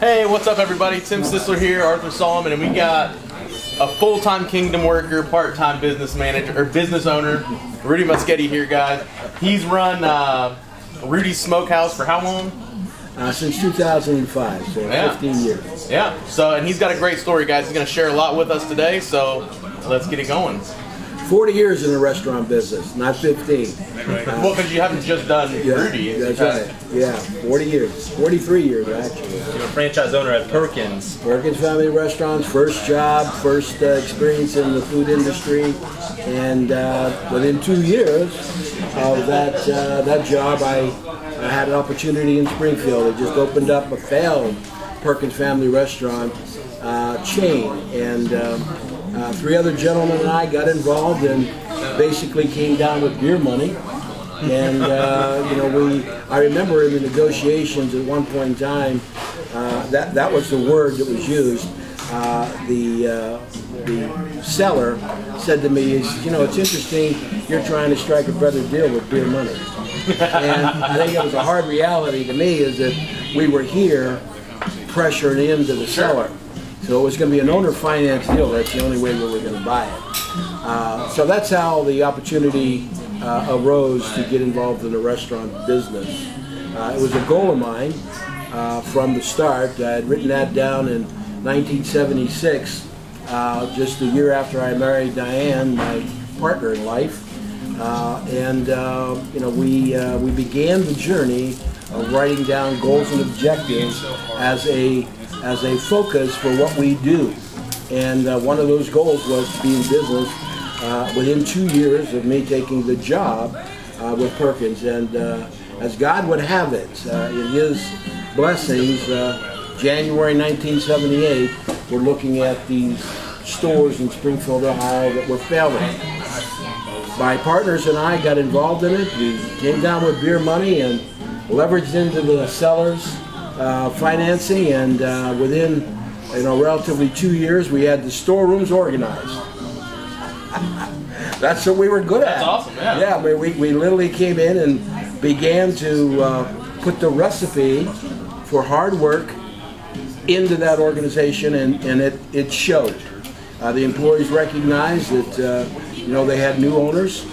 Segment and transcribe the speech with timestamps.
[0.00, 1.00] Hey, what's up, everybody?
[1.00, 3.14] Tim Sisler here, Arthur Solomon, and we got
[3.80, 7.44] a full-time Kingdom worker, part-time business manager or business owner,
[7.82, 9.04] Rudy Mosketti here, guys.
[9.40, 10.56] He's run uh,
[11.04, 12.52] Rudy's Smokehouse for how long?
[13.16, 15.10] Uh, since 2005, so Yeah.
[15.16, 15.90] 15 years.
[15.90, 16.24] Yeah.
[16.26, 17.64] So, and he's got a great story, guys.
[17.64, 19.00] He's going to share a lot with us today.
[19.00, 19.48] So,
[19.88, 20.60] let's get it going.
[21.28, 23.68] 40 years in the restaurant business, not 15.
[24.42, 26.12] Well, because you haven't just done Yeah, Rudy.
[26.14, 26.74] that's right.
[26.90, 28.08] Yeah, 40 years.
[28.16, 29.36] 43 years, actually.
[29.36, 31.18] You're a franchise owner at Perkins.
[31.18, 35.74] Perkins Family Restaurants, first job, first uh, experience in the food industry,
[36.20, 38.32] and uh, within two years
[38.96, 40.78] of that uh, that job, I,
[41.44, 43.14] I had an opportunity in Springfield.
[43.14, 44.56] It just opened up a failed
[45.02, 46.32] Perkins Family Restaurant
[46.80, 48.62] uh, chain, and um,
[49.18, 51.46] uh, three other gentlemen and I got involved and
[51.98, 53.76] basically came down with beer money.
[54.40, 59.00] And uh, you know, we I remember in the negotiations at one point in time,
[59.52, 61.68] uh, that that was the word that was used.
[62.10, 64.98] Uh, the uh, the seller
[65.38, 67.16] said to me, is, you know, it's interesting
[67.48, 69.54] you're trying to strike a better deal with beer money.
[70.08, 72.94] and I think it was a hard reality to me is that
[73.36, 74.20] we were here
[74.88, 76.30] pressuring into the seller.
[76.82, 78.50] So it was going to be an owner finance deal.
[78.50, 80.02] That's the only way we were going to buy it.
[80.64, 82.88] Uh, so that's how the opportunity
[83.22, 86.26] uh, arose to get involved in the restaurant business.
[86.76, 87.92] Uh, it was a goal of mine
[88.52, 89.78] uh, from the start.
[89.80, 91.02] I had written that down in
[91.42, 92.88] 1976,
[93.28, 96.06] uh, just a year after I married Diane, my
[96.38, 97.24] partner in life.
[97.80, 98.66] Uh, and
[99.34, 101.50] you know, we we began the journey
[101.92, 104.04] of writing down goals and objectives
[104.36, 105.06] as a
[105.42, 107.34] as a focus for what we do.
[107.90, 110.28] And uh, one of those goals was to be in business
[110.82, 113.56] uh, within two years of me taking the job
[114.00, 114.84] uh, with Perkins.
[114.84, 115.48] And uh,
[115.80, 117.90] as God would have it, uh, in His
[118.36, 121.50] blessings, uh, January 1978,
[121.90, 123.02] we're looking at these
[123.44, 126.18] stores in Springfield, Ohio that were failing
[127.18, 129.12] my partners and I got involved in it.
[129.16, 131.00] We came down with beer money and
[131.48, 133.16] leveraged into the sellers
[133.58, 135.98] uh, financing, and uh, within
[136.34, 139.36] you know relatively two years, we had the storerooms organized.
[141.40, 142.36] That's what we were good at.
[142.36, 142.98] That's awesome, yeah.
[142.98, 147.84] Yeah, we, we, we literally came in and began to uh, put the recipe
[148.44, 149.30] for hard work
[150.26, 153.00] into that organization, and, and it, it showed.
[153.60, 157.26] Uh, the employees recognized that uh, you know they had new owners,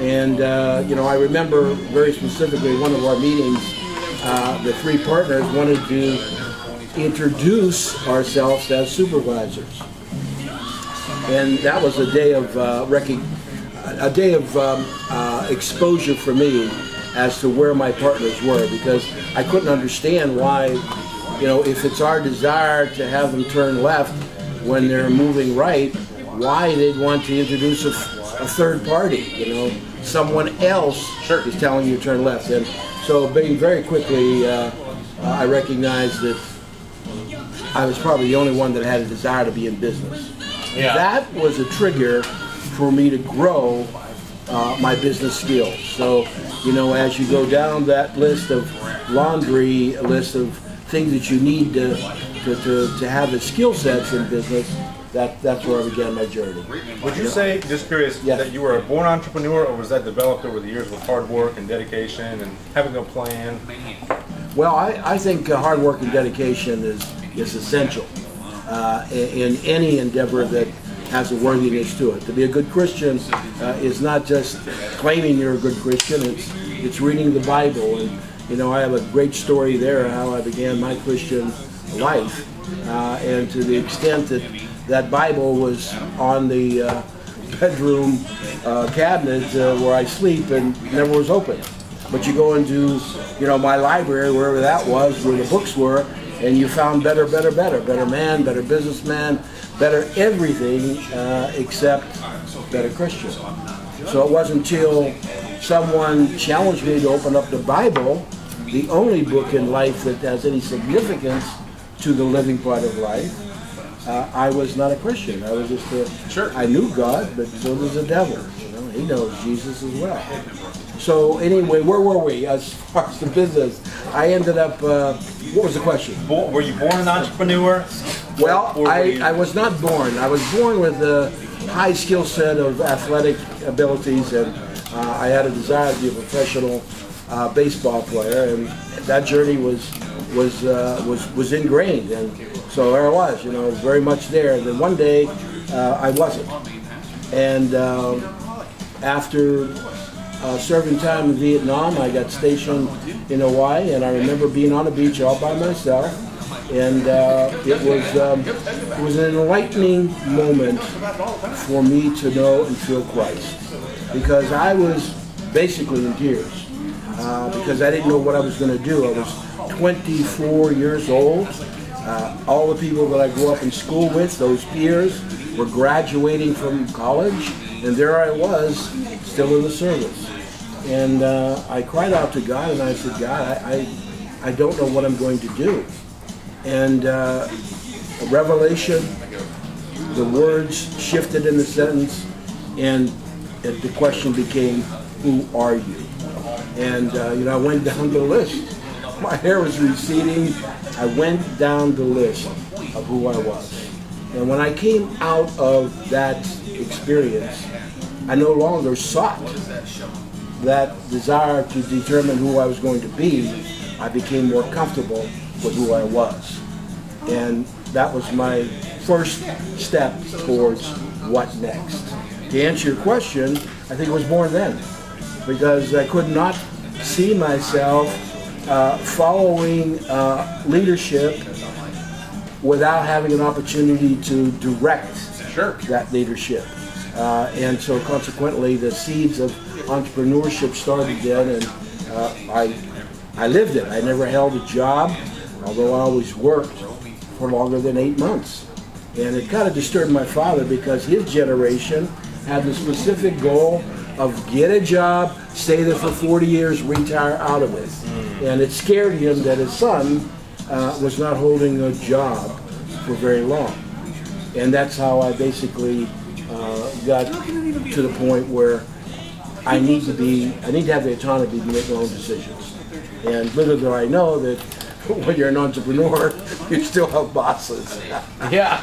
[0.00, 3.71] and uh, you know I remember very specifically one of our meetings.
[4.24, 6.16] Uh, the three partners wanted to
[6.96, 9.82] introduce ourselves as supervisors,
[11.26, 12.86] and that was a day of uh,
[14.00, 16.70] a day of um, uh, exposure for me
[17.14, 20.66] as to where my partners were because I couldn't understand why,
[21.40, 24.12] you know, if it's our desire to have them turn left
[24.64, 25.94] when they're moving right,
[26.36, 27.88] why they'd want to introduce a,
[28.42, 29.70] a third party, you know,
[30.02, 32.48] someone else is telling you to turn left.
[32.50, 32.66] And
[33.02, 34.70] so, being very quickly, uh,
[35.22, 36.40] I recognized that
[37.74, 40.32] I was probably the only one that had a desire to be in business.
[40.74, 40.94] Yeah.
[40.94, 43.86] That was a trigger for me to grow
[44.48, 45.78] uh, my business skills.
[45.78, 46.26] So,
[46.64, 48.70] you know, as you go down that list of
[49.10, 50.56] laundry list of
[50.88, 51.96] things that you need to
[52.44, 54.68] to, to, to have the skill sets in business,
[55.12, 56.64] that that's where I began my journey.
[57.02, 58.38] Would you say, just curious, Yes.
[58.38, 61.28] that you were a born entrepreneur, or was that developed over the years with hard
[61.28, 63.60] work and dedication and having a plan?
[64.56, 67.00] Well, I, I think hard work and dedication is,
[67.36, 68.06] is essential
[68.66, 70.66] uh, in, in any endeavor that
[71.10, 72.22] has a worthiness to it.
[72.22, 73.18] To be a good Christian
[73.60, 74.56] uh, is not just
[74.96, 77.98] claiming you're a good Christian, it's, it's reading the Bible.
[78.00, 78.18] And,
[78.48, 81.52] you know, I have a great story there how I began my Christian
[81.98, 82.48] life.
[82.88, 84.42] Uh, and to the extent that
[84.88, 87.02] that Bible was on the uh,
[87.60, 88.18] bedroom
[88.64, 91.60] uh, cabinet uh, where I sleep and never was open.
[92.10, 93.00] But you go into,
[93.40, 96.06] you know, my library, wherever that was, where the books were,
[96.40, 99.42] and you found better, better, better, better man, better businessman,
[99.78, 102.04] better everything uh, except
[102.70, 103.30] better Christian.
[104.06, 105.14] So it wasn't until
[105.60, 108.26] someone challenged me to open up the Bible,
[108.66, 111.46] the only book in life that has any significance
[112.00, 113.32] to the living part of life.
[114.06, 115.42] Uh, I was not a Christian.
[115.44, 116.28] I was just a.
[116.28, 116.52] Sure.
[116.54, 118.36] I knew God, but so does the devil.
[118.58, 120.20] You know, he knows Jesus as well.
[120.98, 123.80] So anyway, where were we as far as the business?
[124.12, 124.82] I ended up.
[124.82, 125.14] Uh,
[125.54, 126.16] what was the question?
[126.28, 127.84] Were you born an entrepreneur?
[128.40, 130.16] Well, Or I, I was not born.
[130.18, 131.30] I was born with a
[131.70, 134.54] high skill set of athletic abilities, and
[134.92, 136.82] uh, I had a desire to be a professional
[137.28, 138.54] uh, baseball player.
[138.54, 138.66] And
[139.06, 139.90] that journey was
[140.34, 142.30] was uh, was was ingrained, and
[142.72, 144.58] so there I was, you know, very much there.
[144.58, 145.26] Then one day
[145.72, 146.48] uh, I wasn't,
[147.30, 148.24] and um,
[149.02, 149.68] after
[150.42, 152.88] uh, serving time in Vietnam, I got stationed
[153.30, 156.10] in Hawaii, and I remember being on a beach all by myself,
[156.72, 160.80] and uh, it was um, it was an enlightening moment
[161.66, 163.54] for me to know and feel Christ,
[164.14, 165.10] because I was
[165.52, 166.66] basically in tears
[167.18, 169.04] uh, because I didn't know what I was going to do.
[169.04, 171.48] I was 24 years old.
[172.04, 175.22] Uh, all the people that I grew up in school with, those peers,
[175.56, 177.52] were graduating from college,
[177.84, 178.90] and there I was,
[179.22, 180.28] still in the service.
[180.86, 183.86] And uh, I cried out to God, and I said, God, I,
[184.42, 185.84] I, I don't know what I'm going to do.
[186.64, 187.48] And uh,
[188.20, 189.00] a revelation,
[190.14, 192.26] the words shifted in the sentence,
[192.78, 193.08] and
[193.62, 194.82] the question became,
[195.22, 195.96] who are you?
[196.76, 198.76] And, uh, you know, I went down the list.
[199.22, 200.52] My hair was receding.
[200.98, 202.48] I went down the list
[202.96, 203.88] of who I was.
[204.34, 206.38] And when I came out of that
[206.74, 207.64] experience,
[208.26, 209.38] I no longer sought
[210.62, 213.64] that desire to determine who I was going to be.
[214.00, 215.22] I became more comfortable
[215.62, 216.60] with who I was.
[217.28, 218.64] And that was my
[219.06, 219.44] first
[219.78, 220.88] step towards
[221.28, 222.12] what next.
[222.50, 224.76] To answer your question, I think it was born then
[225.46, 226.56] because I could not
[227.02, 228.08] see myself
[228.68, 231.38] uh, following uh, leadership
[232.62, 235.16] without having an opportunity to direct
[235.52, 235.72] Sure.
[235.88, 236.64] that leadership.
[237.14, 239.50] Uh, and so consequently, the seeds of
[239.86, 241.64] entrepreneurship started then, and
[242.10, 242.74] uh, I,
[243.36, 243.86] I lived it.
[243.88, 245.14] I never held a job,
[245.66, 246.72] although I always worked
[247.38, 248.66] for longer than eight months.
[249.16, 252.06] And it kind of disturbed my father because his generation
[252.46, 253.84] had the specific goal
[254.18, 257.90] of get a job, stay there for 40 years, retire out of it.
[258.46, 260.28] And it scared him that his son
[260.68, 262.58] uh, was not holding a job
[263.06, 263.72] for very long.
[264.56, 266.08] And that's how I basically
[266.50, 268.82] uh, got to the point where
[269.64, 272.76] I need to be, I need to have the autonomy to make my own decisions.
[273.24, 274.58] And little do I know that
[275.08, 276.32] when you're an entrepreneur,
[276.70, 278.00] you still have bosses.
[278.50, 278.82] Yeah.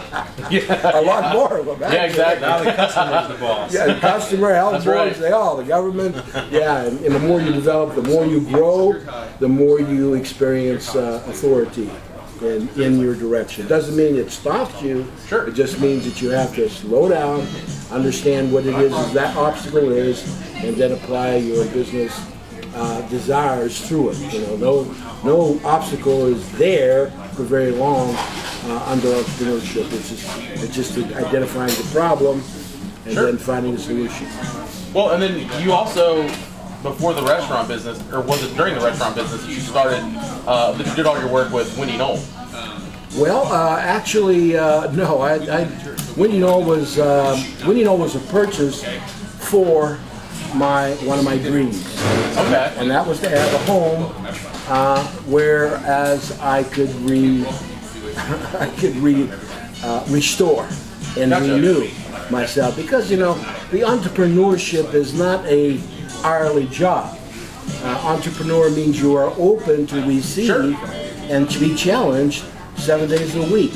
[0.49, 0.99] Yeah.
[0.99, 1.79] A lot more of them.
[1.81, 2.47] Yeah, exactly.
[2.47, 3.73] Now the customer's the boss.
[3.73, 5.15] Yeah, the customer, health boards, right.
[5.15, 6.15] they all, the government.
[6.49, 8.93] Yeah, and, and the more you develop, the more you grow,
[9.39, 11.91] the more you experience uh, authority
[12.41, 13.67] in, in your direction.
[13.67, 15.11] Doesn't mean it stops you.
[15.27, 15.47] Sure.
[15.47, 17.45] It just means that you have to slow down,
[17.91, 20.23] understand what it is that obstacle is,
[20.55, 22.19] and then apply your business
[22.75, 24.33] uh, desires through it.
[24.33, 29.91] You know, no no obstacle is there for very long uh, under entrepreneurship.
[29.93, 32.41] It's just it's just identifying the problem
[33.05, 33.25] and Sure.
[33.25, 34.27] then finding a solution.
[34.93, 36.23] Well, and then you also,
[36.83, 40.01] before the restaurant business, or was it during the restaurant business, you started,
[40.47, 42.19] uh, that you did all your work with Windy Knoll?
[43.17, 45.19] Well, uh, actually, uh, no.
[45.21, 45.71] I, I
[46.17, 48.83] Windy Knoll was uh, Windy Knoll was a purchase
[49.39, 49.99] for
[50.55, 51.85] my one of my dreams.
[52.37, 52.73] Okay.
[52.77, 54.13] and that was to have a home
[54.67, 57.45] uh, whereas I could re
[58.59, 59.29] I could re
[59.83, 60.67] uh, restore
[61.17, 61.53] and Gotcha.
[61.53, 61.89] renew
[62.29, 63.33] myself because you know
[63.71, 65.79] the entrepreneurship is not a
[66.23, 67.17] hourly job.
[67.81, 70.73] Uh, entrepreneur means you are open to receive Sure.
[71.29, 72.43] and to be challenged
[72.77, 73.73] seven days a week.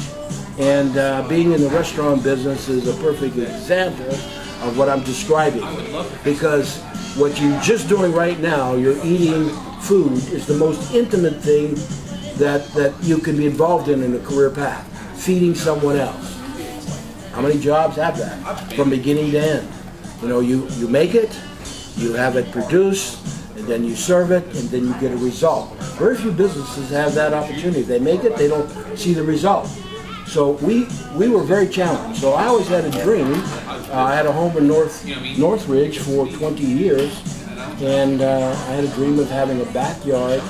[0.60, 4.18] And uh, being in the restaurant business is a perfect example
[4.64, 5.64] of what I'm describing.
[6.24, 6.82] Because
[7.16, 9.50] what you're just doing right now, you're eating
[9.82, 11.76] food, is the most intimate thing
[12.38, 14.90] that, that you can be involved in in a career path.
[15.20, 16.40] Feeding someone else.
[17.32, 19.70] How many jobs have that from beginning to end?
[20.22, 21.40] You know, you, you make it,
[21.96, 23.20] you have it produced,
[23.56, 25.74] and then you serve it, and then you get a result.
[25.98, 27.82] Very few businesses have that opportunity.
[27.82, 29.68] They make it, they don't see the result.
[30.28, 32.20] So we we were very challenged.
[32.20, 33.34] So I always had a dream.
[33.94, 35.06] Uh, I had a home in North
[35.38, 37.14] Northridge for 20 years,
[37.80, 40.42] and uh, I had a dream of having a backyard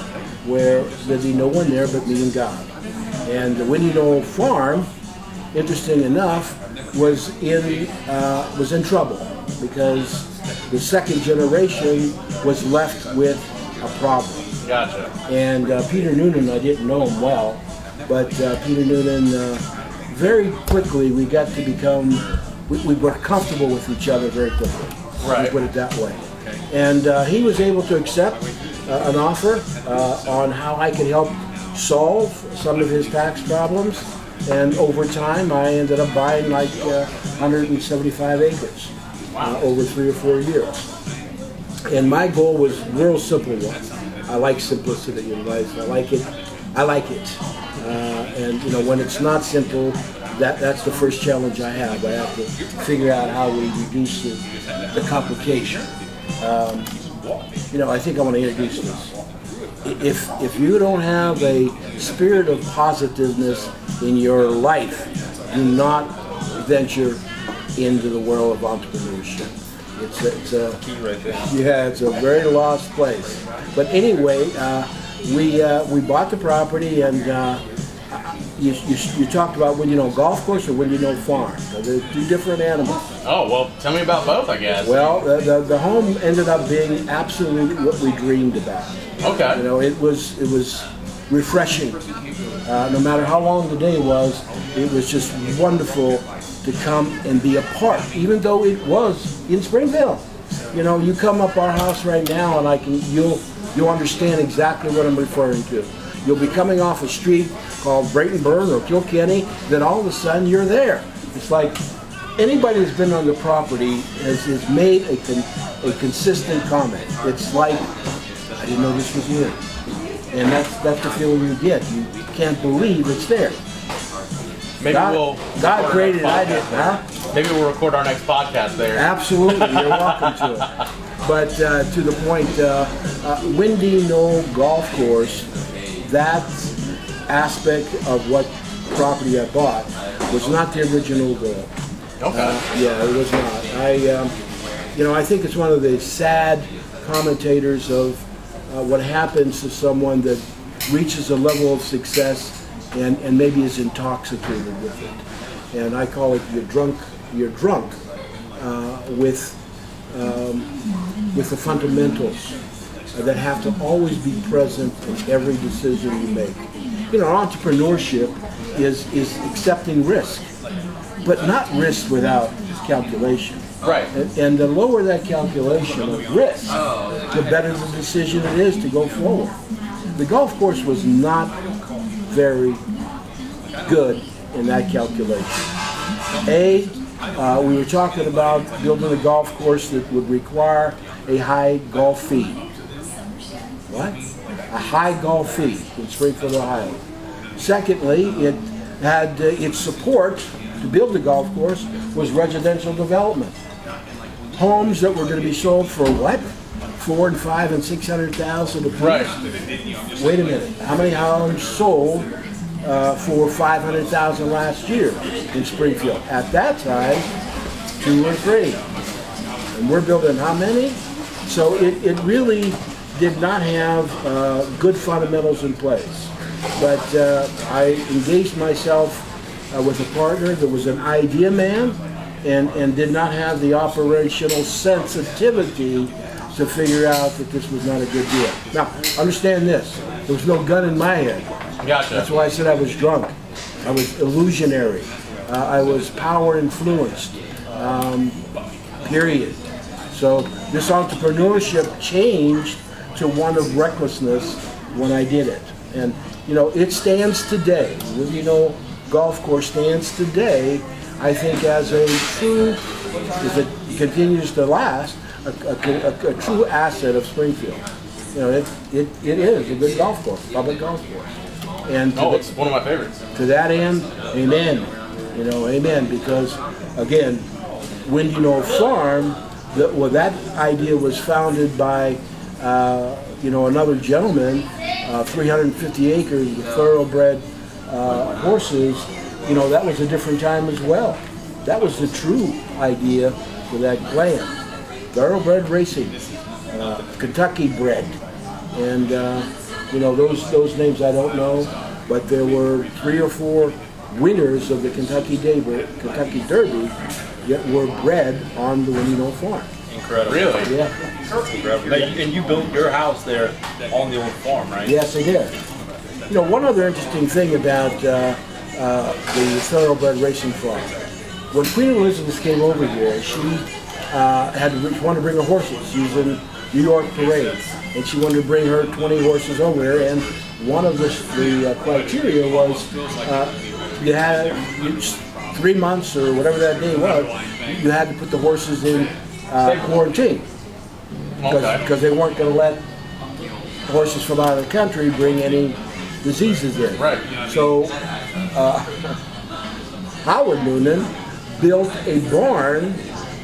[0.48, 2.66] where there'd be no one there but me and God.
[3.28, 4.86] And the Windy Knoll Farm,
[5.56, 6.58] interesting enough,
[6.96, 9.18] was in uh, was in trouble
[9.60, 10.24] because
[10.70, 12.14] the second generation
[12.46, 13.38] was left with
[13.84, 14.34] a problem.
[14.68, 15.10] Gotcha.
[15.30, 17.62] And uh, Peter Noonan, I didn't know him well,
[18.08, 19.56] but uh, Peter Noonan, uh,
[20.14, 22.10] very quickly we got to become,
[22.70, 24.88] we, we were comfortable with each other very quickly.
[25.27, 25.50] Right.
[25.50, 26.15] Put it that way.
[26.41, 26.60] Okay.
[26.74, 28.43] And uh, he was able to accept
[28.88, 31.29] uh, an offer uh, on how I could help
[31.75, 34.03] solve some of his tax problems.
[34.50, 37.05] And over time, I ended up buying like uh,
[37.39, 38.91] 175 acres
[39.36, 40.89] uh, over three or four years.
[41.93, 44.29] And my goal was real simple one.
[44.29, 45.77] I like simplicity in life.
[45.77, 46.25] I like it
[46.75, 47.38] I like it.
[47.84, 49.91] Uh, and you know, when it's not simple,
[50.40, 52.04] that that's the first challenge I have.
[52.06, 52.44] I have to
[52.84, 55.82] figure out how we reduce the, the complication.
[56.44, 56.86] Um,
[57.72, 59.13] you know, I think I want to introduce this.
[59.86, 63.70] If if you don't have a spirit of positiveness
[64.02, 65.08] in your life,
[65.54, 66.04] do not
[66.66, 67.16] venture
[67.78, 69.60] into the world of entrepreneurship.
[70.02, 73.46] It's a, it's a yeah, it's a very lost place.
[73.75, 74.88] But anyway, uh,
[75.36, 77.60] we uh, we bought the property, and uh,
[78.60, 81.53] you, you, you talked about Windy Knoll golf course or Windy Knoll farm.
[81.81, 83.01] They're two different animals.
[83.25, 84.88] Oh well, tell me about both, I guess.
[84.88, 88.89] Well, the, the, the home ended up being absolutely what we dreamed about.
[89.24, 89.57] okay.
[89.57, 90.86] You know, it was it was
[91.31, 91.95] refreshing.
[91.95, 94.45] Uh, no matter how long the day was,
[94.77, 96.17] it was just wonderful
[96.63, 100.19] to come and be a part, even though it was in Springfield.
[100.74, 103.39] You know, you come up our house right now, and I can you'll
[103.75, 105.83] you'll understand exactly what I'm referring to.
[106.25, 107.51] You'll be coming off a street
[107.84, 111.04] called Brayton Burn or Kilkenny, then all of a sudden you're there.
[111.36, 111.75] It's like
[112.40, 115.44] anybody that's been on the property has, has made a, con,
[115.92, 117.06] a consistent comment.
[117.25, 119.52] It's like, I didn't know this was here.
[120.32, 121.84] And that's, that's the feeling you get.
[121.92, 123.52] You can't believe it's there.
[124.82, 125.62] Maybe God, we'll.
[125.62, 127.25] God record our created it, I next did, podcast.
[127.25, 127.34] huh?
[127.36, 128.98] Maybe we'll record our next podcast there.
[128.98, 131.28] Absolutely, you're welcome to it.
[131.28, 132.86] But uh, to the point, uh,
[133.24, 135.44] uh, Windy Knoll Golf Course,
[136.10, 136.44] that
[137.30, 138.46] aspect of what
[138.96, 139.86] property I bought
[140.34, 141.65] was not the original goal.
[142.22, 142.62] Okay.
[142.77, 143.65] Yeah, it was not.
[143.75, 144.30] I, um,
[144.96, 146.63] you know, I think it's one of the sad
[147.06, 148.20] commentators of
[148.74, 150.42] uh, what happens to someone that
[150.92, 155.77] reaches a level of success and, and maybe is intoxicated with it.
[155.77, 156.98] And I call it you're drunk.
[157.34, 157.92] You're drunk
[158.62, 159.60] uh, with
[160.15, 160.60] um,
[161.36, 162.53] with the fundamentals
[163.18, 166.56] that have to always be present in every decision you make.
[167.13, 168.29] You know, entrepreneurship
[168.79, 170.41] is is accepting risk,
[171.27, 172.50] but not risk without
[172.88, 173.60] calculation.
[173.84, 174.08] Right.
[174.15, 178.89] And, and the lower that calculation of risk, the better the decision it is to
[178.89, 179.53] go forward.
[180.17, 181.53] The golf course was not
[182.34, 182.74] very
[183.89, 184.24] good
[184.55, 185.46] in that calculation.
[186.48, 186.89] A,
[187.22, 190.96] uh, we were talking about building a golf course that would require
[191.27, 192.53] a high golf fee.
[193.91, 194.33] What?
[194.74, 196.94] A high golf fee in Springfield, Ohio.
[197.58, 198.56] Secondly, it
[199.01, 200.44] had uh, its support
[200.82, 203.53] to build the golf course was residential development.
[204.56, 206.39] Homes that were going to be sold for what?
[206.39, 209.01] Four and five and six hundred thousand apiece.
[209.01, 210.22] Right.
[210.22, 210.74] Wait a minute.
[210.80, 212.24] How many homes sold
[212.86, 215.10] uh, for five hundred thousand last year
[215.53, 216.22] in Springfield?
[216.30, 217.22] At that time,
[218.01, 218.74] two or three.
[219.77, 220.89] And we're building how many?
[221.48, 222.74] So it, it really
[223.24, 226.30] did not have uh, good fundamentals in place.
[226.82, 229.13] But uh, I engaged myself
[229.74, 231.92] uh, with a partner that was an idea man
[232.46, 236.08] and, and did not have the operational sensitivity
[236.58, 238.51] to figure out that this was not a good deal.
[238.74, 239.98] Now, understand this.
[240.25, 241.88] There was no gun in my head.
[241.88, 242.15] Gotcha.
[242.15, 243.32] That's why I said I was drunk.
[243.86, 245.03] I was illusionary.
[245.48, 247.34] Uh, I was power influenced.
[247.70, 248.34] Um,
[249.06, 249.56] period.
[250.12, 250.42] So
[250.74, 252.80] this entrepreneurship changed
[253.17, 254.55] to one of recklessness
[254.96, 255.62] when I did it.
[255.96, 256.13] And
[256.48, 257.98] you know, it stands today.
[258.15, 258.75] You know,
[259.10, 260.82] golf course stands today.
[261.20, 262.05] I think as a
[262.39, 265.15] true, if it continues to last,
[265.46, 267.77] a, a, a, a true asset of Springfield.
[268.34, 271.89] You know, it, it, it is a good golf course, public golf course.
[271.89, 273.24] And Oh, the- it's one of my favorites.
[273.38, 274.01] to that end,
[274.36, 274.86] amen.
[275.38, 276.10] You know, amen.
[276.10, 276.58] Because
[276.98, 277.39] again,
[278.10, 279.36] Windy Knoll Farm,
[279.75, 282.17] the, well, that idea was founded by,
[282.63, 284.63] uh, you know, another gentleman,
[285.10, 287.41] uh, 350 acres with thoroughbred
[287.89, 288.98] uh, horses.
[289.50, 291.20] You know, that was a different time as well.
[291.65, 293.32] That was the true idea
[293.70, 294.39] for that plan.
[295.12, 296.10] Thoroughbred racing,
[296.79, 298.05] uh, Kentucky bred,
[298.75, 299.43] and uh,
[299.91, 301.67] you know those those names I don't know,
[302.10, 303.72] but there were three or four
[304.15, 306.88] winners of the Kentucky Derby, Kentucky Derby
[307.48, 309.63] that were bred on the Windy Knoll farm.
[309.94, 310.34] Incredible.
[310.36, 310.76] Really?
[310.78, 310.88] Yeah,
[311.56, 311.90] Incredible.
[311.90, 313.50] Now, you- and you built your house there
[313.92, 314.88] on the old farm, right?
[314.88, 315.52] yes, they did.
[316.30, 318.36] You know, one other interesting thing about uh,
[318.78, 320.82] uh, the thoroughbred racing farm.
[321.54, 323.40] When Queen Elizabeth came over here, she
[324.14, 325.92] uh, had she wanted to bring her horses.
[325.92, 326.40] She was in
[326.74, 330.08] New York parades, and she wanted to bring her 20 horses over here.
[330.12, 330.22] And
[330.68, 334.48] one of the, the uh, criteria was uh, you had
[334.82, 335.00] you,
[335.56, 337.26] three months or whatever that day was.
[337.84, 339.08] You had to put the horses in
[339.53, 340.41] uh, quarantine
[341.43, 341.77] Okay.
[341.81, 342.81] because they weren't going to let
[343.88, 345.75] horses from out of the country bring any
[346.24, 346.98] diseases in.
[347.00, 347.19] Right.
[347.50, 347.83] So
[348.55, 348.79] uh,
[350.24, 351.05] Howard Noonan
[351.62, 352.93] built a barn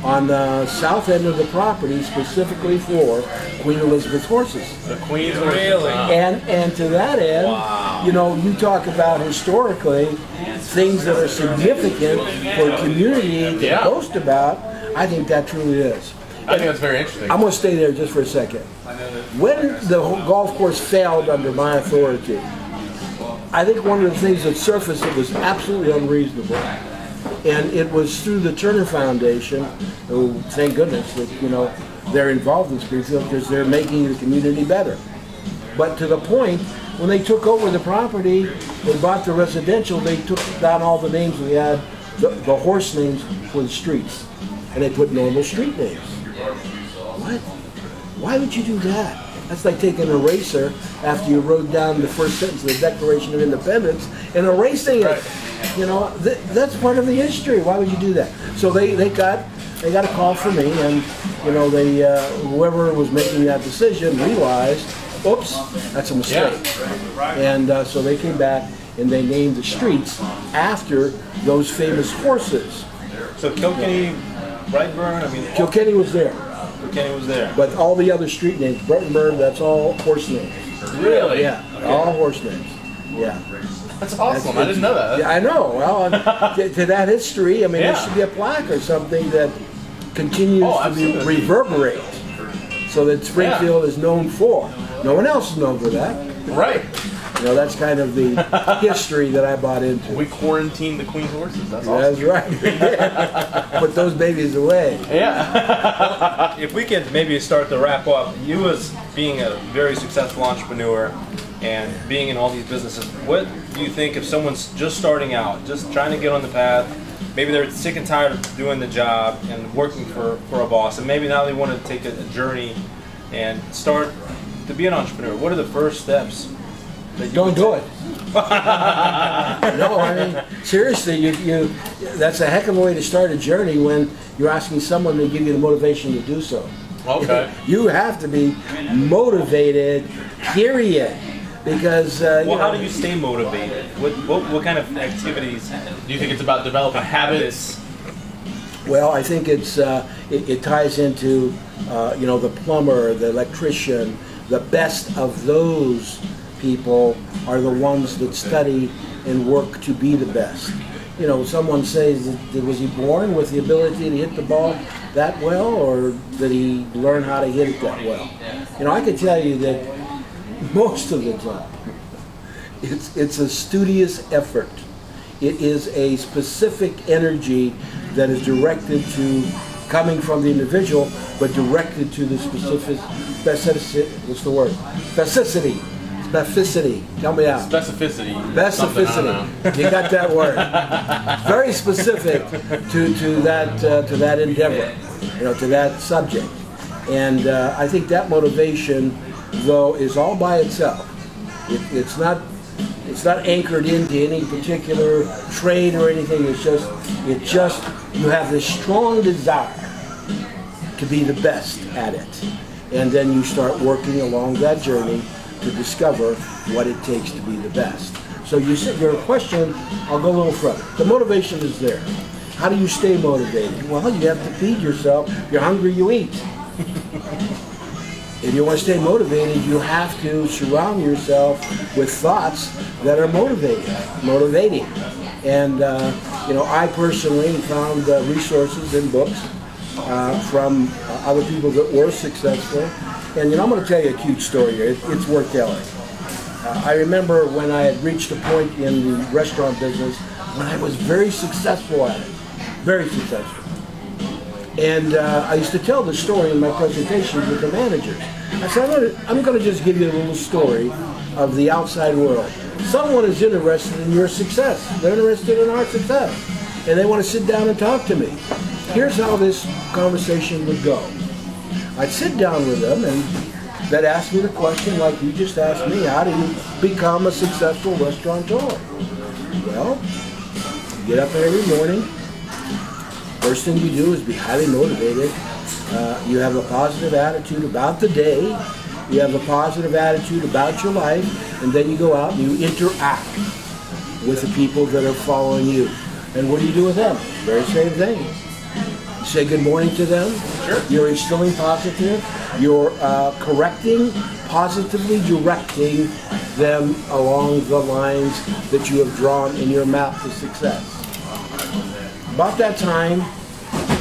[0.03, 3.21] on the south end of the property specifically for
[3.61, 4.87] Queen Elizabeth's horses.
[4.87, 5.91] The Queen's Really?
[5.91, 10.05] And and to that end, you know, you talk about historically
[10.55, 12.21] things that are significant
[12.55, 13.83] for a community to Yeah.
[13.83, 14.57] boast about.
[14.95, 16.13] I think that truly is.
[16.47, 17.29] I think that's very interesting.
[17.29, 18.61] I'm going to stay there just for a second.
[19.39, 22.37] When the golf course failed under my authority,
[23.51, 28.23] I think one of the things that surfaced that was absolutely unreasonable, and it was
[28.23, 29.63] through the Turner Foundation,
[30.07, 31.73] who, thank goodness that, you know,
[32.11, 34.97] they're involved in Springfield because they're making the community better.
[35.77, 36.61] But to the point,
[36.99, 38.43] when they took over the property,
[38.83, 41.79] they bought the residential, they took down all the names we had,
[42.17, 44.27] the, the horse names for the streets,
[44.73, 45.99] and they put normal street names.
[47.19, 47.39] What?
[48.21, 49.25] Why would you do that?
[49.47, 50.71] That's like taking an eraser
[51.03, 55.23] after you wrote down the first sentence of the Declaration of Independence and erasing it.
[55.77, 57.61] You know, th- that's part of the history.
[57.61, 58.31] Why would you do that?
[58.57, 59.45] So they, they got
[59.81, 61.03] they got a call from me, and
[61.45, 64.85] you know, they uh, whoever was making that decision realized,
[65.25, 65.55] oops,
[65.93, 66.53] that's a mistake.
[67.17, 70.21] And uh, so they came back and they named the streets
[70.53, 71.09] after
[71.45, 72.85] those famous horses.
[73.37, 74.15] So Kilkenny,
[74.69, 76.33] Brightburn, I mean, Kilkenny was there.
[76.81, 77.53] Kilkenny was there.
[77.55, 80.53] But all the other street names, Brettenburg, that's all horse names.
[80.95, 81.41] really?
[81.41, 82.65] Yeah, all horse names.
[83.13, 83.39] Yeah.
[83.99, 84.57] That's awesome.
[84.57, 85.19] I didn't know that.
[85.19, 85.71] Yeah, I know.
[85.75, 86.09] Well,
[86.55, 89.51] to, to that history, I mean, there should be a plaque or something that
[90.15, 92.01] continues Oh, to be, reverberate,
[92.89, 94.69] so that Springfield is known for.
[95.03, 96.15] No one else is known for that.
[96.47, 96.81] Right.
[97.39, 98.43] You know, that's kind of the
[98.81, 100.13] history that I bought into.
[100.13, 101.69] We quarantined the Queen's horses.
[101.69, 102.21] That's awesome.
[102.21, 102.63] That's right.
[102.63, 103.69] Yeah.
[103.79, 104.99] Put those babies away.
[105.09, 106.57] Yeah.
[106.59, 111.13] if we could maybe start to wrap up, you as being a very successful entrepreneur
[111.61, 115.65] and being in all these businesses, what do you think if someone's just starting out,
[115.65, 116.87] just trying to get on the path,
[117.37, 120.97] maybe they're sick and tired of doing the job and working for, for a boss,
[120.97, 122.75] and maybe now they want to take a, a journey
[123.31, 124.13] and start
[124.67, 125.35] to be an entrepreneur.
[125.37, 126.53] What are the first steps?
[127.27, 127.83] Don't do it.
[128.33, 131.67] no, I mean seriously, you, you
[132.17, 135.27] that's a heck of a way to start a journey when you're asking someone to
[135.27, 136.69] give you the motivation to do so.
[137.07, 137.51] Okay.
[137.65, 138.55] You have to be
[138.93, 140.07] motivated,
[140.53, 141.17] period.
[141.65, 143.85] Because uh, Well, how do you stay motivated?
[143.99, 145.69] What, what, what kind of activities?
[145.69, 147.79] Do you think it's about developing habits?
[148.87, 151.53] Well, I think it's uh, it, it ties into
[151.89, 156.19] uh, you know the plumber, the electrician, the best of those
[156.59, 157.17] people
[157.47, 158.91] are the ones that study
[159.25, 160.73] and work to be the best.
[161.19, 164.77] You know, someone says, that, was he born with the ability to hit the ball
[165.13, 168.29] that well, or did he learn how to hit it that well?
[168.77, 171.69] You know, I can tell you that most of the time,
[172.81, 174.69] it's it's a studious effort.
[175.41, 177.73] It is a specific energy
[178.13, 179.51] that is directed to
[179.89, 184.07] coming from the individual, but directed to the specific specificity.
[184.27, 184.71] What's the word?
[185.15, 185.83] Specificity.
[186.29, 187.03] Specificity.
[187.21, 187.71] Tell me out.
[187.71, 188.71] Specificity.
[188.71, 189.49] Something, I don't know.
[189.63, 189.83] Specificity.
[189.83, 190.55] You got that word.
[191.47, 192.47] Very specific
[192.91, 194.95] to, to that uh, to that endeavor,
[195.37, 196.45] you know, to that subject.
[197.09, 199.17] And uh, I think that motivation,
[199.65, 201.07] though, is all by itself.
[201.71, 202.43] It, it's not
[203.07, 206.45] it's not anchored into any particular trade or anything.
[206.45, 206.87] It's just
[207.27, 209.73] it just you have this strong desire
[210.99, 212.43] to be the best at it,
[212.91, 215.23] and then you start working along that journey
[215.61, 216.35] to discover
[216.73, 218.15] what it takes to be the best.
[218.45, 219.73] So you said your question.
[220.07, 220.83] I'll go a little further.
[220.97, 221.99] The motivation is there.
[222.55, 223.89] How do you stay motivated?
[223.89, 225.29] Well, you have to feed yourself.
[225.29, 226.43] If you're hungry, you eat.
[228.41, 231.59] If you want to stay motivated, you have to surround yourself
[231.97, 232.69] with thoughts
[233.03, 233.93] that are motivating,
[234.23, 234.85] motivating.
[235.43, 239.45] And uh, you know, I personally found uh, resources in books
[239.97, 242.81] uh, from uh, other people that were successful.
[243.39, 244.89] And you know, I'm going to tell you a cute story here.
[244.89, 245.81] It, it's worth telling.
[246.67, 250.17] Uh, I remember when I had reached a point in the restaurant business
[250.57, 252.27] when I was very successful at it,
[252.83, 253.63] very successful.
[254.77, 258.19] And uh, I used to tell the story in my presentations with the managers.
[258.61, 260.91] I said, I'm I'm gonna just give you a little story
[261.37, 262.51] of the outside world.
[262.91, 264.85] Someone is interested in your success.
[265.01, 266.33] They're interested in our success.
[266.89, 268.27] And they want to sit down and talk to me.
[268.91, 270.99] Here's how this conversation would go.
[271.99, 275.87] I'd sit down with them and they'd ask me the question like you just asked
[275.87, 278.57] me, how do you become a successful restaurateur?
[279.67, 280.01] Well,
[280.99, 282.01] you get up every morning,
[283.41, 285.31] First thing you do is be highly motivated.
[285.91, 288.41] Uh, you have a positive attitude about the day.
[289.09, 292.67] you have a positive attitude about your life, and then you go out and you
[292.67, 293.25] interact
[294.27, 295.89] with the people that are following you.
[296.35, 297.15] And what do you do with them?
[297.43, 298.48] Very same thing.
[299.29, 300.35] Say good morning to them.
[300.65, 300.81] Sure.
[300.89, 302.25] You're instilling positive.
[302.59, 304.11] You're uh, correcting,
[304.47, 306.09] positively directing
[306.55, 310.83] them along the lines that you have drawn in your map to success.
[312.33, 313.19] About that time,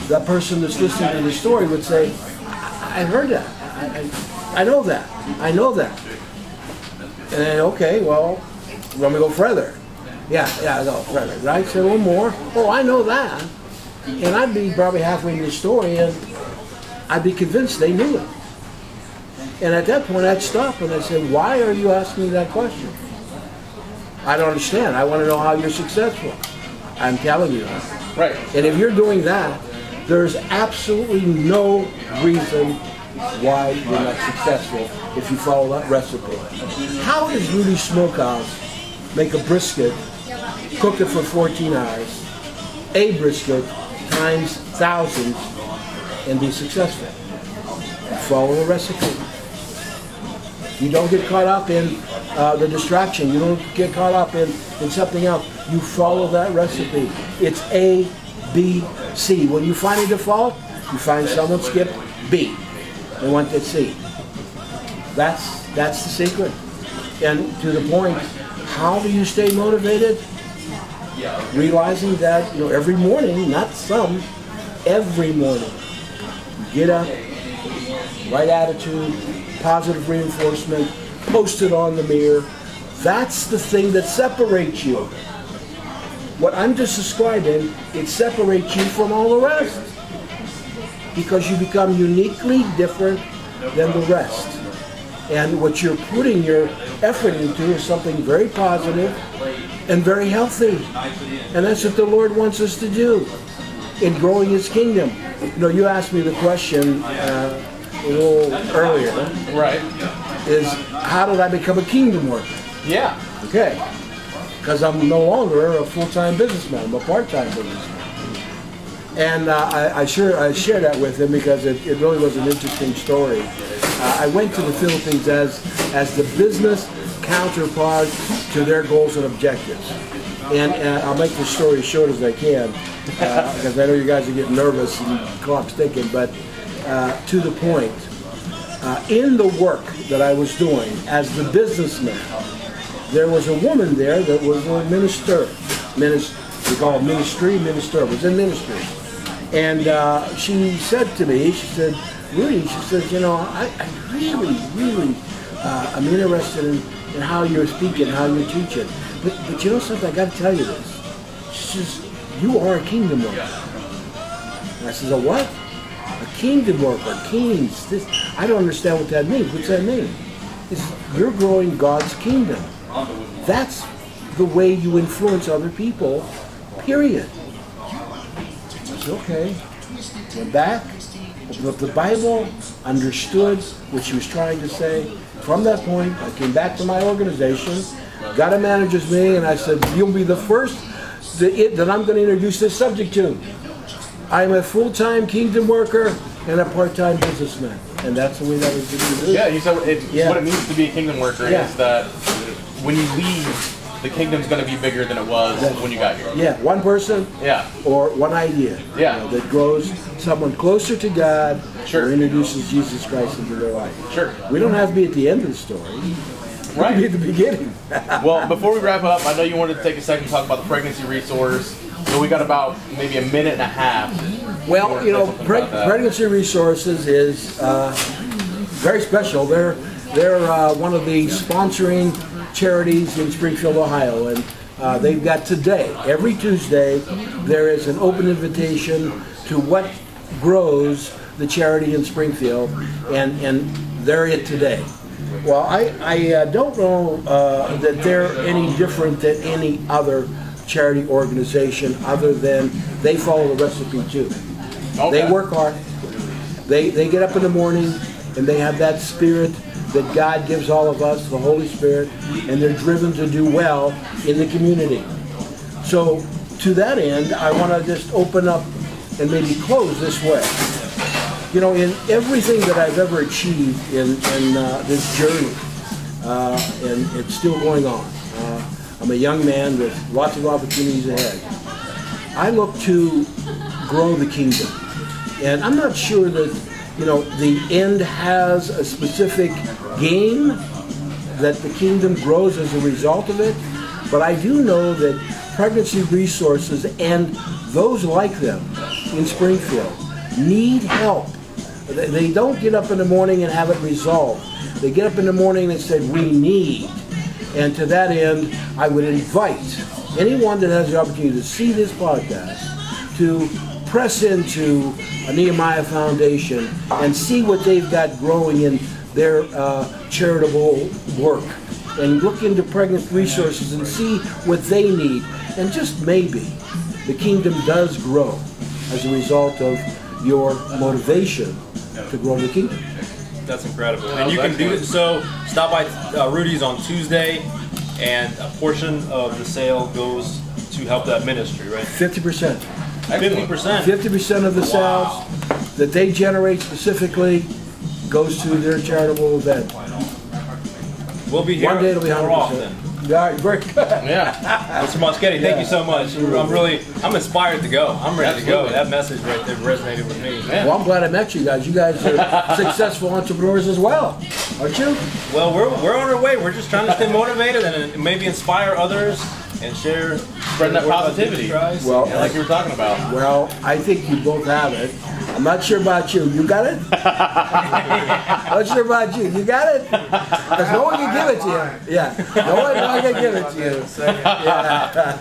[0.09, 2.11] that person that's listening to the story would say,
[2.47, 3.47] I, I heard that.
[3.77, 5.11] I, I, I know that.
[5.43, 6.01] I know that.
[7.01, 8.43] And then, okay, well,
[8.97, 9.77] let me go further.
[10.31, 11.37] Yeah, yeah, go further.
[11.41, 11.67] Right?
[11.67, 12.33] Say little more.
[12.55, 13.45] Oh, I know that.
[14.09, 16.14] And I'd be probably halfway in the story and
[17.09, 18.29] I'd be convinced they knew it.
[19.61, 22.51] And at that point, I'd stop and I'd say, why are you asking me that
[22.51, 22.90] question?
[24.25, 24.97] I don't understand.
[24.97, 26.33] I want to know how you're successful.
[26.99, 27.64] I'm telling you.
[28.16, 28.37] Right.
[28.55, 29.61] And if you're doing that,
[30.07, 31.81] there's absolutely no
[32.23, 32.75] reason
[33.42, 36.37] why you're not successful if you follow that recipe.
[37.03, 39.92] How does Rudy Smokehouse make a brisket,
[40.79, 42.25] cook it for 14 hours,
[42.94, 43.64] a brisket
[44.19, 45.37] times thousands,
[46.27, 47.07] and be successful?
[48.27, 49.07] Follow the recipe.
[50.85, 52.01] You don't get caught up in
[52.37, 53.33] uh, the distraction.
[53.33, 54.49] You don't get caught up in,
[54.81, 55.47] in something else.
[55.71, 57.11] You follow that recipe.
[57.41, 58.09] It's A,
[58.55, 59.47] B, C.
[59.47, 60.55] When you find a default,
[60.93, 61.93] you find someone skip
[62.31, 62.57] B.
[63.21, 63.95] They went to C.
[65.15, 66.53] That's that's the secret.
[67.23, 68.19] And to the point,
[68.79, 70.19] how do you stay motivated?
[71.55, 74.23] Realizing that you know every morning, not some,
[74.87, 75.71] every morning,
[76.73, 77.09] get up,
[78.31, 79.15] right attitude,
[79.61, 80.91] positive reinforcement,
[81.27, 82.45] post it on the mirror.
[83.03, 85.09] That's the thing that separates you.
[86.39, 89.81] What I'm just describing, it separates you from all the rest.
[91.15, 93.21] Because you become uniquely different
[93.75, 94.58] than the rest.
[95.31, 96.69] And what you're putting your
[97.03, 99.11] effort into is something very positive
[99.91, 100.79] and very healthy.
[101.55, 103.27] And that's what the Lord wants us to do
[104.01, 105.11] in growing His kingdom.
[105.43, 107.62] You know, you asked me the question uh,
[108.05, 109.12] a little earlier
[109.53, 109.81] Right.
[110.47, 112.47] is how did I become a kingdom worker?
[112.87, 113.21] Yeah.
[113.45, 113.81] Okay,
[114.61, 116.85] because I'm no longer a full-time businessman.
[116.85, 117.97] I'm a part-time businessman.
[119.17, 122.37] And uh, I, I sure I share that with him because it, it really was
[122.37, 123.43] an interesting story.
[124.01, 126.89] Uh, I went to the Philippines as as the business
[127.23, 128.09] counterpart
[128.53, 129.91] to their goals and objectives.
[130.53, 132.71] And uh, I'll make this story as short as I can
[133.07, 136.09] because I know you guys are getting nervous and clock's ticking.
[136.09, 136.31] But
[136.87, 137.93] uh, to the point,
[138.83, 142.19] uh, in the work that I was doing as the businessman,
[143.11, 145.49] there was a woman there that was a minister.
[145.99, 146.37] Minister,
[146.71, 148.81] we call it ministry, minister, was in ministry.
[149.53, 151.95] And uh, she said to me, she said,
[152.35, 155.14] Rudy, she says, you know, I, I really, really,
[155.57, 156.77] uh, I'm interested in,
[157.14, 158.87] in how you're speaking, how you're teaching.
[159.23, 161.53] But, but you know something, I got to tell you this.
[161.53, 163.41] She says, you are a kingdom worker.
[163.41, 165.49] And I says, a what?
[166.23, 167.88] A kingdom worker, kings.
[167.88, 169.53] This, I don't understand what that means.
[169.53, 170.09] What's that mean?
[170.71, 172.62] It's, you're growing God's kingdom.
[173.47, 173.87] That's
[174.37, 176.29] the way you influence other people,
[176.81, 177.29] period.
[177.81, 178.45] I
[178.85, 179.57] said, okay.
[180.37, 180.85] Went back,
[181.67, 182.47] up the Bible,
[182.85, 183.59] understood
[183.91, 185.05] what she was trying to say.
[185.41, 187.83] From that point, I came back to my organization,
[188.37, 190.79] got a manager's meeting, and I said, you'll be the first
[191.39, 193.37] that, it, that I'm going to introduce this subject to.
[194.31, 196.15] I'm a full-time kingdom worker
[196.49, 197.79] and a part-time businessman.
[198.05, 199.33] And that's the way that was going to do.
[199.33, 200.29] Yeah, you said it, Yeah.
[200.29, 201.67] what it means to be a kingdom worker Yeah.
[201.67, 202.07] is that
[202.85, 206.17] when you leave, the kingdom's going to be bigger than it was when you got
[206.17, 206.31] here.
[206.37, 207.67] Yeah, one person Yeah.
[207.85, 209.17] or one idea Yeah.
[209.17, 212.07] you know, that grows someone closer to God Sure.
[212.07, 213.93] or introduces Jesus Christ into their life.
[214.13, 214.33] Sure.
[214.51, 215.81] We don't have to be at the end of the story.
[216.77, 217.73] We can be at the beginning.
[218.23, 220.45] Well, before we wrap up, I know you wanted to take a second to talk
[220.45, 221.75] about the pregnancy resource.
[222.09, 224.69] So we got about maybe a minute and a half.
[224.69, 227.93] well, you know, Pregnancy Resources is uh,
[228.83, 229.45] very special.
[229.47, 229.75] They're
[230.15, 232.13] they're uh, one of the sponsoring
[232.59, 234.44] charities in Springfield, Ohio, and
[234.81, 236.99] uh, they've got today, every Tuesday,
[237.44, 239.12] there is an open invitation
[239.47, 239.88] to what
[240.40, 242.68] grows the charity in Springfield,
[243.11, 243.71] and and
[244.05, 244.85] they're it today.
[245.44, 250.29] Well, I, I uh, don't know uh, that they're any different than any other
[250.66, 252.71] charity organization other than
[253.03, 254.31] they follow the recipe too.
[254.99, 255.11] Okay.
[255.11, 255.75] They work hard.
[256.66, 257.92] They, they get up in the morning
[258.37, 259.53] and they have that spirit
[259.92, 262.09] that God gives all of us, the Holy Spirit,
[262.48, 263.90] and they're driven to do well
[264.27, 265.03] in the community.
[265.85, 266.22] So
[266.61, 268.64] to that end, I want to just open up
[269.20, 270.42] and maybe close this way.
[271.53, 275.55] you know, in everything that I've ever achieved in, in uh, this journey,
[276.24, 278.05] uh, and it's still going on.
[278.35, 278.70] Uh,
[279.01, 281.40] I'm a young man with lots of opportunities ahead.
[282.37, 283.24] I look to
[283.88, 284.68] grow the kingdom.
[285.42, 286.68] And I'm not sure that,
[286.99, 289.51] you know, the end has a specific
[290.01, 290.49] game
[291.39, 293.55] that the kingdom grows as a result of it,
[294.11, 295.19] but I do know that
[295.55, 297.35] pregnancy resources and
[297.73, 298.61] those like them
[299.13, 299.93] in Springfield
[300.39, 301.29] need help.
[301.89, 304.45] They- don't get up in the morning and have it resolved.
[304.81, 306.91] They get up in the morning and say, we need.
[307.57, 309.59] And to that end, I would invite
[310.19, 313.49] anyone that has the opportunity to see this podcast to
[313.88, 314.94] press into
[315.27, 318.79] a Nehemiah Foundation and see what they've got growing in
[319.14, 321.44] their uh, charitable work.
[321.98, 325.24] And look into pregnant resources and see what they need.
[325.57, 326.46] And just maybe
[327.07, 328.38] the kingdom does grow
[328.92, 329.79] as a result of
[330.24, 331.57] your motivation
[332.11, 332.79] to grow the kingdom.
[333.46, 334.09] That's incredible.
[334.11, 334.85] And you can do it.
[334.85, 335.85] So stop by
[336.16, 337.38] uh, Rudy's on Tuesday,
[337.98, 340.40] and a portion of the sale goes
[340.72, 341.85] to help that ministry, right?
[341.85, 342.78] 50%.
[343.09, 343.85] Fifty percent.
[343.87, 345.25] 50% of the Wow.
[345.27, 347.44] sales that they generate specifically
[348.11, 349.73] goes to their charitable event.
[351.31, 352.31] We'll be here One day it'll be more 100%.
[352.33, 352.75] often.
[353.05, 353.75] All right, very good.
[353.77, 354.35] Yeah.
[354.85, 354.99] Mr.
[354.99, 356.14] Mosketti, thank you so much.
[356.16, 357.99] I'm really, I'm inspired to go.
[358.03, 358.66] I'm ready to go.
[358.66, 358.73] Absolutely.
[358.73, 360.40] That message right there resonated with me.
[360.49, 361.66] Well, I'm glad I met you guys.
[361.66, 364.21] You guys are successful entrepreneurs as well,
[364.61, 364.97] aren't you?
[365.35, 366.37] Well, we're, we're on our way.
[366.37, 369.23] We're just trying to stay motivated and maybe inspire others
[369.62, 370.18] and share
[370.59, 371.42] Spreading that the word about positivity.
[371.47, 373.14] Jesus Well, Yeah, like you were talking about.
[373.14, 374.92] Well, I think you both have it.
[375.37, 376.25] I'm not sure about you.
[376.31, 376.81] You got it?
[376.90, 379.29] not sure about you.
[379.29, 379.85] You got it?
[379.85, 381.94] Because no one can give it to you.
[381.94, 383.85] Yeah, no one, no one can give it to you.
[384.44, 385.18] Yeah.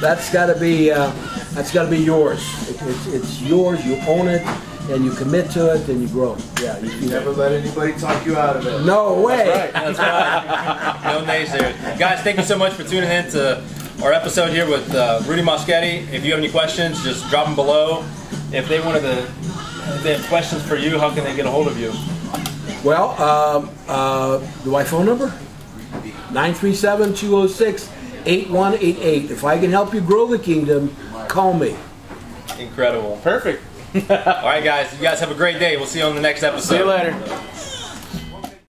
[0.00, 1.10] That's got to be uh,
[1.52, 2.40] that's got to be yours.
[2.68, 3.84] It, it's, it's yours.
[3.84, 4.42] You own it,
[4.90, 6.36] and you commit to it, and you grow.
[6.62, 6.78] Yeah.
[6.78, 8.84] You, you Never let anybody talk you out of it.
[8.84, 9.70] no way.
[9.72, 11.00] That's right.
[11.04, 11.72] No nays there.
[11.98, 13.64] Guys, thank you so much for tuning in to
[14.06, 16.08] our episode here with uh, Rudy Mosketti.
[16.12, 18.04] If you have any questions, just drop them below.
[18.52, 21.50] If they wanted to, if they have questions for you, how can they get a
[21.50, 21.92] hold of you?
[22.84, 25.36] Well, um, uh, the my phone number?
[26.30, 29.30] 937-206-8188.
[29.30, 30.94] If I can help you grow the kingdom,
[31.26, 31.76] call me.
[32.60, 33.18] Incredible.
[33.24, 33.60] Perfect.
[34.08, 34.94] All right, guys.
[34.94, 35.76] You guys have a great day.
[35.76, 36.76] We'll see you on the next episode.
[36.76, 37.10] See you later.